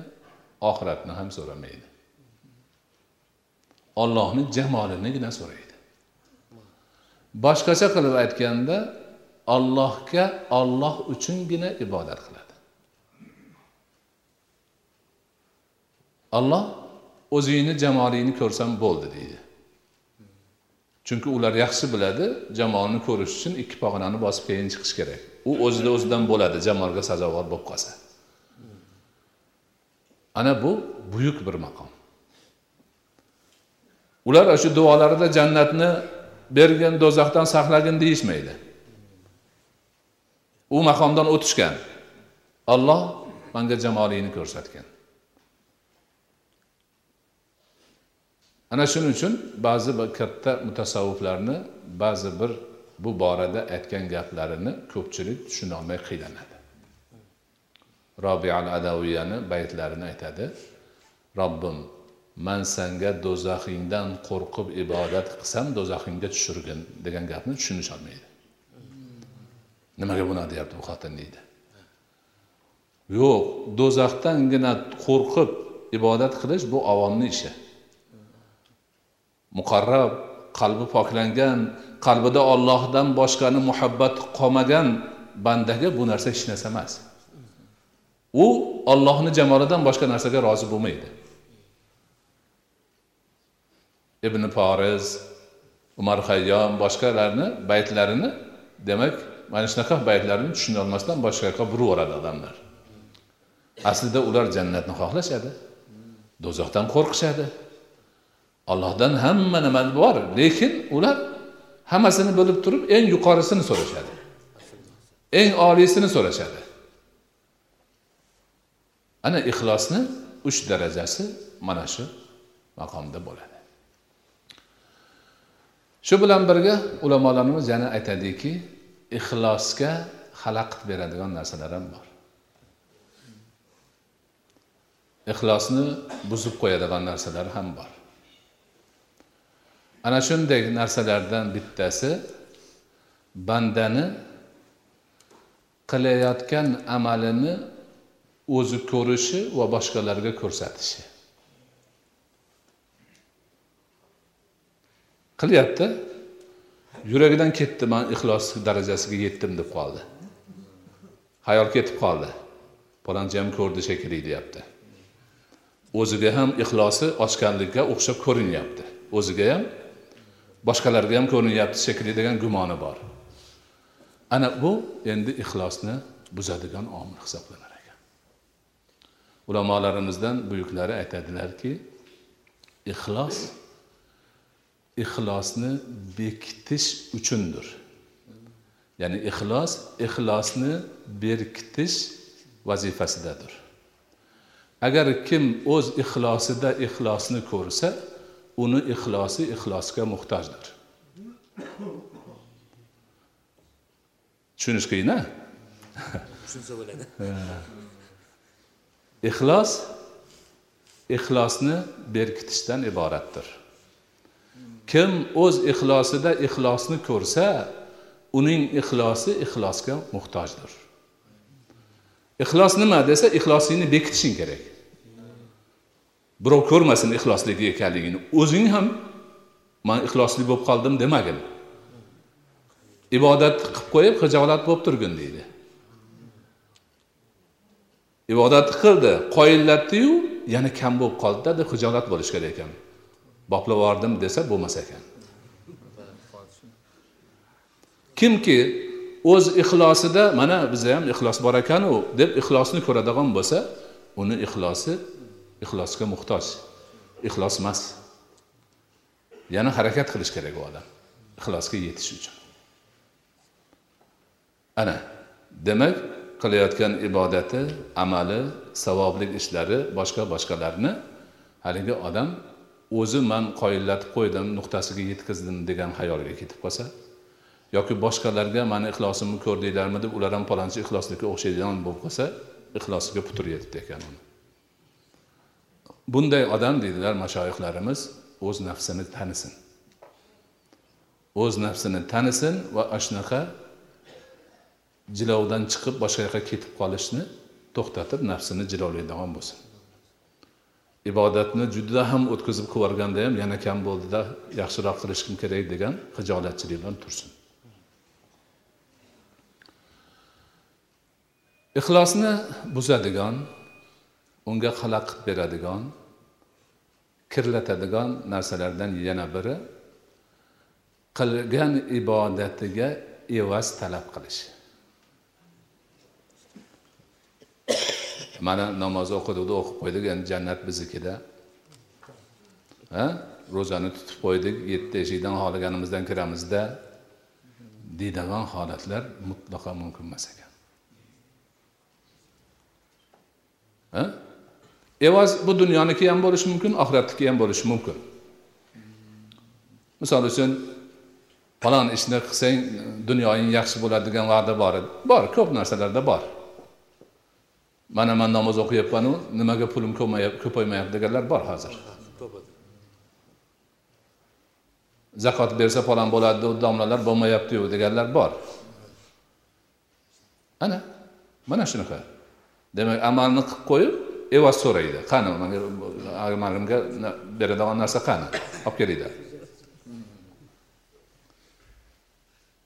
[0.69, 1.87] oxiratni ham so'ramaydi.
[4.03, 5.75] Ollohni jamolinigina so'raydi.
[7.45, 8.77] Boshqacha qilib aytganda
[9.55, 10.25] ollohga
[10.59, 12.44] olloh uchungina ibodat qiladi.
[16.31, 16.63] Alloh
[17.31, 19.37] o'zingni jamolingni ko'rsam bo'ldi deydi.
[21.07, 22.25] Chunki ular yaxshi biladi
[22.59, 25.21] jamolni ko'rish uchun ikki pog'onani bosib keyin chiqish kerak.
[25.49, 27.91] U o'zida o'zidan bo'ladi jamolga sazovor bo'lib qolsa.
[30.39, 30.71] Ana bu
[31.13, 31.89] buyuk bir maqom.
[34.25, 35.89] Ular shu duolarida jannatni
[36.57, 38.53] bergin do'zaxdan saqlagin deyishmaydi.
[40.75, 41.75] U maqomdan o'tishgan.
[42.73, 43.01] Olloh
[43.53, 44.85] manga jamolingni ko'rsatgan
[48.71, 49.33] ana shuning uchun
[49.67, 51.57] ba'zi bir katta mutasavviflarni
[52.03, 52.51] ba'zi bir
[53.03, 56.55] bu borada aytgan gaplarini ko'pchilik tushunolmay qiynaladi
[58.25, 60.45] robi al adaviyani baytlarini aytadi.
[61.37, 61.77] Robbim
[62.35, 68.25] man sanga do'zaxingdan qo'rqib ibodat qilsam do'zaxingga tushirgin degan gapni tushunisholmaydi
[69.99, 71.39] nimaga bunaqa deyapti bu xotin deydi.
[73.19, 73.43] Yo'q
[73.79, 74.71] do'zaxdangina
[75.05, 75.49] qo'rqib
[75.97, 77.51] ibodat qilish bu avomni ishi.
[79.57, 80.11] Muqarrab
[80.59, 81.59] qalbi poklangan
[82.05, 84.87] qalbida ollohdan boshqani muhabbat qolmagan
[85.45, 86.91] bandaga bu narsa hech narsa emas.
[88.43, 88.45] U
[88.93, 91.07] ollohni jamolidan boshqa narsaga rozi bo'lmaydi.
[94.27, 95.05] Ibn poriz
[96.01, 98.29] umar hayyom boshqalarni baytlarini
[98.89, 99.15] demak
[99.53, 102.55] mana shunaqa baytlarni tushunolmasdan boshqa yoqqa buraveradi odamlar
[103.91, 105.49] aslida ular jannatni xohlashadi
[106.43, 107.45] do'zaxdan qo'rqishadi.
[108.67, 111.17] Ollohdan hamma nima bor lekin ular
[111.91, 114.13] hammasini bilib turib eng yuqorisini so'rashadi.
[115.41, 116.59] Eng oliysini so'rashadi.
[119.27, 120.01] Ana ixlosni
[120.49, 121.23] uch darajasi
[121.67, 122.05] mana shu
[122.79, 123.57] maqomda bo'ladi.
[126.07, 126.75] Shu bilan birga
[127.05, 128.51] ulamolarimiz yana aytadiki
[129.17, 129.91] ixlosga
[130.41, 132.05] xalaqit beradigan narsalar ham bor.
[135.33, 135.85] Ixlosni
[136.31, 137.89] buzib qo'yadigan narsalar ham bor.
[140.05, 142.11] Ana shunday narsalardan bittasi
[143.47, 144.05] bandani
[145.91, 147.53] qilayotgan amalini
[148.57, 151.01] o'zi ko'rishi va boshqalarga ko'rsatishi.
[155.41, 155.85] Qilyapti
[157.11, 160.01] yuragidan ketdi man ixlos darajasiga yetdim deb qoldi.
[161.47, 162.29] Hayol ketib qoldi.
[163.05, 164.61] Palonchi ham ko'rdi shekilli deyapti.
[166.01, 168.83] O'ziga ham ixlosi ochganlikka o'xshab ko'rinyapti.
[169.17, 169.63] O'ziga ham
[170.67, 172.97] boshqalarga ham ko'rinyapti shekilli degan gumoni bor.
[174.35, 174.71] Ana bu
[175.05, 175.95] endi ixlosni
[176.37, 177.97] buzadigan omil hisoblanar ekan.
[179.49, 181.71] Ulamolarimizdan buyuklari aytadilarki
[182.93, 183.37] ixlos
[185.03, 185.71] ixlosni
[186.17, 187.65] bekitish uchundir.
[189.01, 190.73] Ya'ni ixlos ixlosni
[191.21, 191.97] berkitish
[192.65, 193.51] vazifasidadir.
[194.81, 197.93] Agar kim o'z ixlosida ixlosni ko'rsa
[198.57, 200.71] uni ixlosi ixlosga muhtojdir.
[204.57, 205.19] Tushunish qiyin a
[206.45, 207.03] tushunsa bo'ladi.
[209.29, 209.71] Ixlos
[211.09, 211.77] ixlosni
[212.15, 213.45] berkitishdan iboratdir.
[214.87, 217.47] Kim o'z ixlosida ixlosni ko'rsa
[218.37, 220.71] uning ixlosi ixlosga muhtojdir.
[222.43, 224.74] Ixlos nima desa ixlosingni bekitishing kerak
[226.43, 228.19] birov ko'rmasin ixlosligi ekanligini.
[228.41, 228.85] O'zing ham
[229.87, 231.39] man ixlosli bo'lib qoldim demagin.
[233.17, 235.43] Ibodat qilib qo'yib hijolat bo'lib turgin deydi.
[238.33, 240.13] Ibodatni qildi qoyillatdiyu
[240.55, 242.71] yana kam bo'lib qoldida deb hijolat bo'lishi kerak ekan.
[243.51, 245.03] Boplab yubordim desa bo'lmas ekan.
[248.19, 248.57] Kimki
[249.31, 253.57] o'z ixlosida mana bizda ham ixlos bor ekanu deb ixlosni ko'radigan bo'lsa
[254.21, 254.93] uni ixlosi
[255.63, 256.45] ixlosga muhtoj.
[257.27, 257.81] Ixlos emas.
[259.49, 260.85] Yana harakat qilish kerak u odam.
[261.39, 262.35] Ixlosga yetish uchun.
[264.81, 264.97] Ana
[265.67, 265.95] demak
[266.41, 267.61] qilayotgan ibodati
[268.03, 268.39] amali
[268.85, 270.91] savobli ishlari boshqa boshqalarni
[271.65, 272.27] haligi odam
[272.99, 276.85] o'zi man qoyillatib qo'ydim nuqtasiga yetkazdim degan xayolga ketib qolsa
[277.77, 282.25] yoki boshqalarga mani ixlosimni ko'rdinglarmi deb ular ham palonchi ixloslikka o'xshaydigan bo'lib qolsa
[282.79, 284.19] ixlosiga putur yetibdi ekan uni.
[286.07, 287.99] Bunday odam deydilar mashoyihlarimiz
[288.41, 289.53] o'z nafsini tanisin.
[291.35, 293.39] O'z nafsini tanisin va ana shunaqa
[295.17, 297.23] jilovdan chiqib boshqa yoqqa ketib qolishni
[297.75, 299.57] to'xtatib nafsini jilovlaydigan bo'lsin.
[301.11, 304.21] Ibodatni juda ham o'tkazib yuborganda ham yana kam bo'ldida
[304.61, 307.29] yaxshiroq qilishim kerak degan hijolatchilik bilan tursin.
[311.79, 312.31] Ixlosni
[312.75, 313.35] buzadigan
[314.49, 315.81] unga xalaqit beradigan
[317.33, 319.55] kirlatadigan narsalardan yana biri
[321.17, 322.87] qilgan ibodatiga
[323.39, 324.41] evaz talab qilish.
[328.47, 331.13] Mana namoz o'qidikda o'qib qo'ydik endi jannat biznikida.
[332.95, 333.05] Ha?
[333.55, 336.61] Ro'zani tutib qo'ydik yetti eshikdan xohlaganimizdan kiramizda
[337.99, 340.51] deydigan holatlar mutlaqo mumkin emas ekan.
[343.95, 344.03] Ha?
[345.07, 347.97] Evaz bu dunyoniki ham bo'lishi mumkin oxiratniki ham bo'lishi mumkin.
[350.01, 350.51] Misol uchun
[351.63, 352.57] falon ishni qilsang
[353.09, 354.73] dunyoying yaxshi bo'ladi degan va'da bor.
[355.09, 356.21] Bor ko'p narsalarda bor.
[357.97, 359.91] Mana man namoz o'qiyapmanu nimaga pulim
[360.43, 361.73] ko'paymayapti deganlar bor hozir.
[365.25, 368.31] Zakot bersa falon bo'ladi domlalar bo'lmayaptiyu deganlar bor.
[370.65, 370.77] Ana
[371.47, 371.99] mana shunaqa.
[372.77, 374.99] Demak amalni qilib qo'yib evaz so'raydi.
[375.11, 375.29] Qani
[376.43, 378.27] manga er, beradigan narsa qani?
[378.65, 379.11] Olib kelinglar.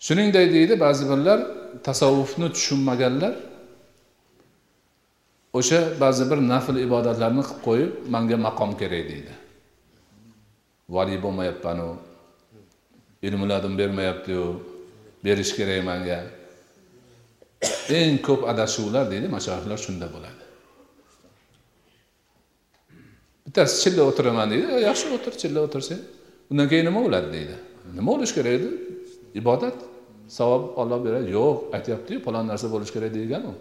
[0.06, 1.39] Shuningdek deydi ba'zi birlar
[1.84, 3.34] tasavvufni tushunmaganlar
[5.60, 9.34] o'sha ba'zi bir nafl ibodatlarni qilib qo'yib manga maqom kerak deydi.
[10.95, 11.89] Valiy bo'lmayapmanu
[13.28, 14.43] ilmladim bermayaptiyu
[15.26, 16.19] berish kerak manga.
[18.00, 20.38] Eng ko'p adashuvlar deydi mashoyihlar shunda bo'ladi.
[23.50, 24.68] Bittasi chilla o'tiraman deydi.
[24.90, 26.02] Yaxshi o'tir chilla o'tirsang
[26.52, 27.56] undan keyin nima bo'ladi deydi.
[27.98, 28.70] Nima bo'lishi kerak edi?
[29.42, 29.78] Ibodat.
[30.38, 31.32] Savob olloh beradi.
[31.38, 33.54] Yo'q aytyaptiyu falon narsa bo'lishi kerak degan u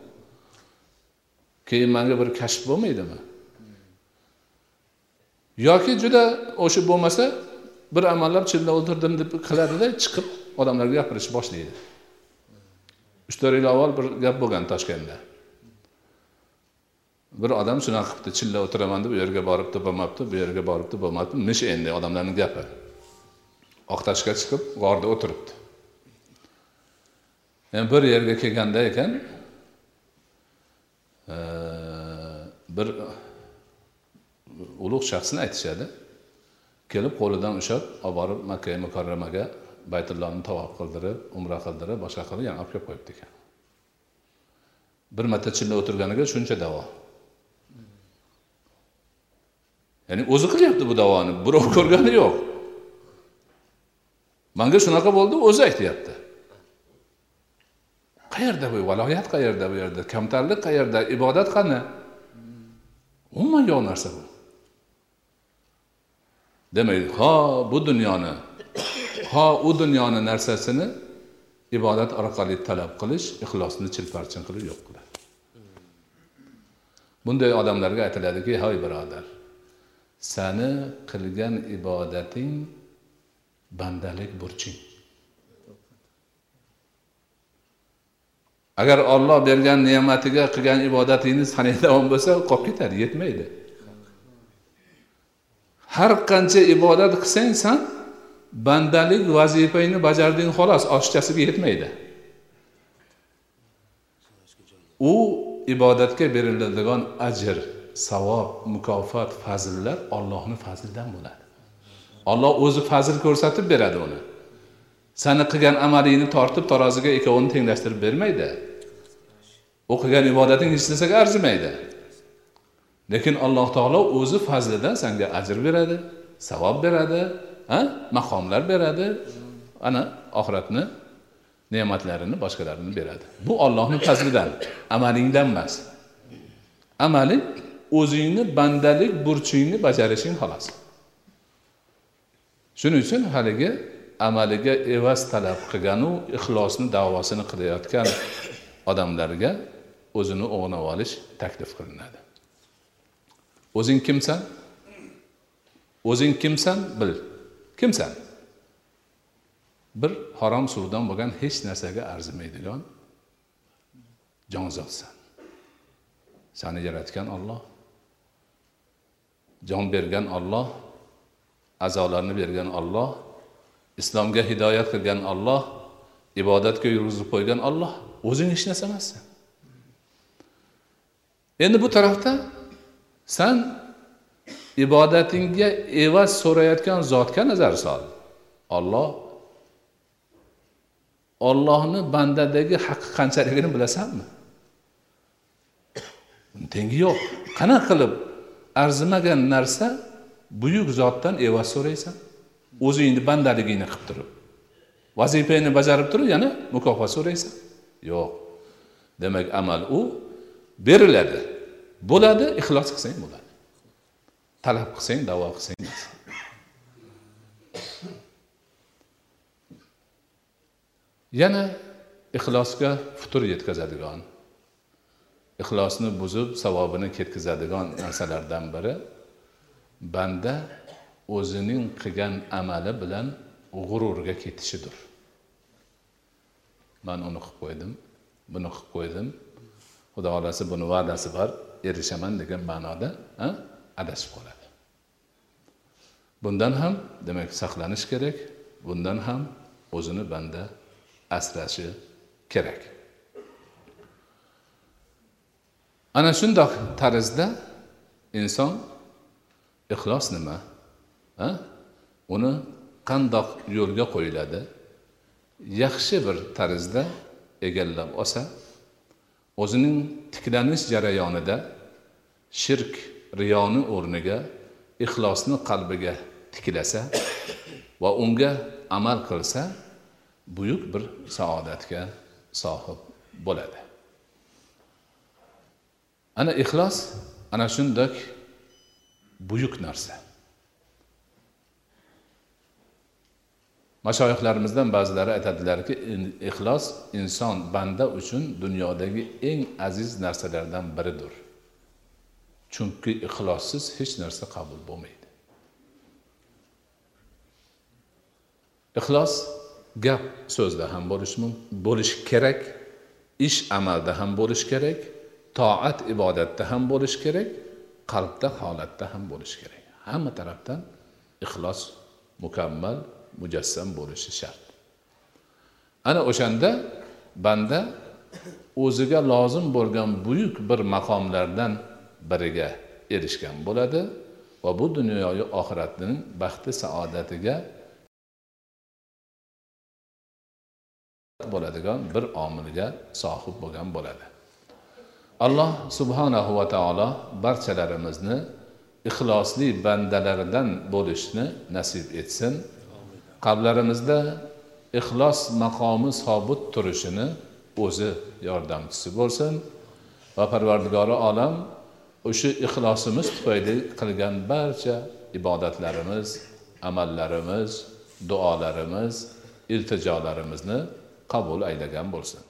[1.69, 3.19] keyin manga bir kashf bo'lmaydimi?
[5.69, 6.23] Yoki juda
[6.65, 7.25] o'sha bo'lmasa
[7.95, 10.27] bir amallab chilla o'tirdim deb qiladida chiqib
[10.61, 11.73] odamlarga gapirishni boshlaydi.
[13.31, 15.17] Uch to'rt yil avval bir gap bo'lgan toshkentda.
[17.33, 21.41] Bir odam shunaqa qilibdi chilla o'tiraman deb u yerga boribdi bo'lmabdi bu yerga boribdi bo'lmabdi
[21.49, 22.65] mish endi odamlarni gapi.
[23.95, 25.53] Oqtashga chiqib g'orda o'tiribdi.
[27.73, 29.11] Yani bir yerga kelganda ekan
[31.29, 31.37] e,
[32.77, 32.89] bir
[34.79, 35.89] ulug' shaxsni aytishadi.
[36.93, 39.45] Kelib qo'lidan ushlab olib borib makka mukarramaga
[39.95, 43.31] baytullohni tavob qildirib umra qildirib boshqa qilib yana olib kelib qo'yibdi ekan.
[45.17, 46.83] Bir marta chilla o'tirganiga shuncha davo.
[50.09, 51.33] Ya'ni o'zi qilyapti bu davoni.
[51.47, 52.35] Birov ko'rgani yo'q.
[54.59, 56.15] Manga shunaqa bo'ldi o'zi aytyapti.
[58.35, 60.01] Qayerda bu valoyat qayerda bu yerda?
[60.13, 60.99] Kamtarlik qayerda?
[61.17, 61.79] Ibodat qani?
[63.39, 64.23] Umuman yo'q narsa bu.
[66.77, 67.35] Demak ho
[67.73, 68.33] bu dunyoni
[69.33, 70.87] ho u dunyoni narsasini
[71.77, 74.81] ibodat orqali talab qilish ixlosni chilparchin qilib yo'q.
[74.87, 75.09] Qiladi
[77.27, 79.25] bunday odamlarga aytiladiki hoy birodar
[80.21, 80.71] sani
[81.11, 82.67] qilgan ibodating
[83.71, 84.79] bandalik burching.
[88.77, 93.45] Agar olloh bergan ne'matiga qilgan ibodatingni sanaydigan bo'lsa qolib ketadi yetmaydi.
[95.97, 97.79] Har qancha ibodat qilsang san
[98.53, 101.89] bandalik vazifangni bajarding xolos oshchasiga yetmaydi.
[105.13, 105.15] U
[105.75, 107.78] ibodatga beriladigan ajr.
[108.07, 111.43] Savob mukofot fazillar ollohni fazlidan bo'ladi.
[112.33, 114.21] Olloh o'zi fazil ko'rsatib beradi uni.
[115.23, 118.49] Sani qilgan amalingni tortib taroziga ikkovini tenglashtirib bermaydi.
[119.95, 121.71] O'qigan ibodating hech narsaga arzimaydi.
[123.13, 125.97] Lekin alloh taolo o'zi fazlidan sanga ajr beradi
[126.49, 127.21] savob beradi
[127.73, 127.81] ha?
[128.19, 129.07] Maqomlar beradi.
[129.89, 130.03] Ana
[130.41, 130.83] oxiratni
[131.75, 133.25] ne'matlarini boshqalarini beradi.
[133.47, 134.49] Bu ollohni fazlidan
[134.97, 135.73] amalingdan emas.
[137.07, 137.43] Amaling
[137.91, 140.67] o'zingni bandalik burchingni bajarishing xolos.
[142.81, 143.71] Shuning uchun haligi
[144.29, 148.09] amaliga evaz talab qilganu ixlosni davosini qilayotgan
[148.91, 149.51] odamlarga
[150.19, 151.13] o'zini o'g'nab olish
[151.43, 152.19] taklif qilinadi.
[153.79, 154.41] O'zing kimsan?
[156.11, 156.79] O'zing kimsan?
[157.01, 157.13] Bil.
[157.81, 158.13] Kimsan?
[160.01, 162.81] Bir harom suvdan bo'lgan hech narsaga arzimaydigan
[164.55, 165.13] jonzotsan.
[166.61, 167.61] Sani yaratgan olloh
[169.65, 170.67] jon bergan olloh
[171.81, 173.11] a'zolarni bergan olloh
[174.01, 175.63] islomga hidoyat qilgan olloh
[176.43, 177.93] ibodatga yurgizib qo'ygan olloh
[178.31, 179.23] o'zing hech narsa emassan.
[181.65, 182.33] Endi bu tarafda
[183.27, 183.57] san
[184.85, 185.69] ibodatingga
[186.05, 188.03] evaz so'rayotgan zotga nazar sol.
[188.79, 189.09] Olloh
[191.49, 194.25] ollohni bandadagi haqqi qanchaligini bilasanmi?
[196.75, 197.19] Tengi yo'q.
[197.59, 198.13] Qanaqa qilib
[198.85, 199.87] arzimagan narsa
[200.63, 202.15] buyuk zotdan evaz so'raysan.
[202.89, 204.29] O'zingni bandaligingni qilib turib
[205.21, 207.53] vazifangni bajarib turib yana mukofot so'raysan.
[208.11, 208.31] Yo'q.
[209.23, 210.01] Demak amal u
[210.87, 211.41] beriladi.
[212.11, 213.49] Bo'ladi ixlos qilsang bo'ladi.
[214.65, 215.77] Talab qilsang davo qilsang
[221.33, 221.63] yana
[222.39, 224.21] ixlosga futur yetkazadigan
[225.63, 228.95] ixlosni buzib savobini ketkazadigan narsalardan biri.
[230.15, 230.55] Banda
[231.37, 233.27] o'zining qilgan amali bilan
[233.89, 234.95] g'ururga ketishidir.
[237.07, 237.91] Man uni qilib qo'ydim
[238.55, 239.27] buni qilib qo'ydim.
[240.15, 241.49] Xudo xohlasa buni va'dasi bor
[241.89, 243.09] erishaman degan ma'noda
[244.03, 244.65] adashib qoladi.
[246.45, 246.95] Bundan ham
[247.27, 248.37] demak saqlanish kerak
[248.87, 249.41] bundan ham
[249.97, 250.63] o'zini banda
[251.39, 251.89] asrashi
[252.53, 252.81] kerak.
[256.15, 257.47] Ana shundoq tarzda
[258.33, 258.73] inson
[259.95, 260.57] ixlos nima
[262.35, 262.53] uni
[263.09, 263.49] qandoq
[263.79, 264.61] yo'lga qo'yiladi?
[265.83, 267.03] Yaxshi bir tarzda
[267.69, 268.43] egallab olsa
[269.63, 269.97] o'zining
[270.35, 271.57] tiklanish jarayonida
[272.63, 272.93] shirk
[273.41, 274.39] riyoni o'rniga
[275.05, 276.15] ixlosni qalbiga
[276.55, 277.03] tiklasa
[278.03, 278.53] va unga
[278.99, 279.63] amal qilsa
[280.57, 281.03] buyuk bir
[281.37, 282.03] saodatga
[282.63, 283.01] sohib
[283.47, 283.88] bo'ladi.
[286.41, 286.97] Ana ixlos
[287.53, 288.15] ana shundoq
[289.51, 290.15] buyuk narsa.
[294.07, 295.95] Mashoyihlarimizdan ba'zilari aytadilarki
[296.51, 296.85] ixlos
[297.21, 301.33] inson banda uchun dunyodagi eng aziz narsalardan biridir.
[302.75, 305.27] Chunki ixlossiz hech narsa qabul bo'lmaydi.
[309.01, 309.33] Ixlos
[310.05, 310.23] gap
[310.57, 311.47] so'zda ham bo'lishi
[311.87, 312.61] bo'lishi kerak
[313.49, 315.01] ish amalda ham bo'lishi kerak
[315.59, 317.49] toat ibodatda ham bo'lishi kerak
[318.13, 319.83] qalbda holatda ham bo'lishi kerak.
[320.09, 320.81] Hamma tarafdan
[321.45, 321.81] ixlos
[322.45, 322.97] mukammal
[323.41, 324.63] mujassam bo'lishi shart.
[326.11, 326.71] Ana o'shanda
[327.45, 327.81] banda
[328.85, 331.73] o'ziga lozim bo'lgan buyuk bir maqomlardan
[332.31, 332.69] biriga
[333.15, 334.01] erishgan bo'ladi
[334.65, 337.57] va bu dunyoyu oxiratning baxti saodatiga
[341.53, 342.87] bo'ladigan bir omilga
[343.23, 344.28] sohib bo'lgan bo'ladi.
[345.47, 347.09] Alloh subhanahu va taolo
[347.45, 348.39] barchalarimizni
[349.09, 352.53] ixlosli bandalaridan bo'lishni nasib etsin.
[353.47, 354.19] Qalblarimizda
[355.01, 357.27] ixlos maqomi sobit turishini
[357.85, 358.11] o'zi
[358.49, 359.53] yordamchisi bo'lsin.
[360.37, 361.55] Va parvardigori olam
[362.31, 364.97] o'sha ixlosimiz tufayli qilgan barcha
[365.39, 366.29] ibodatlarimiz
[366.89, 367.71] amallarimiz
[368.31, 369.15] duolarimiz
[369.75, 370.79] iltijolarimizni
[371.33, 372.41] qabul aylagan bo'lsin.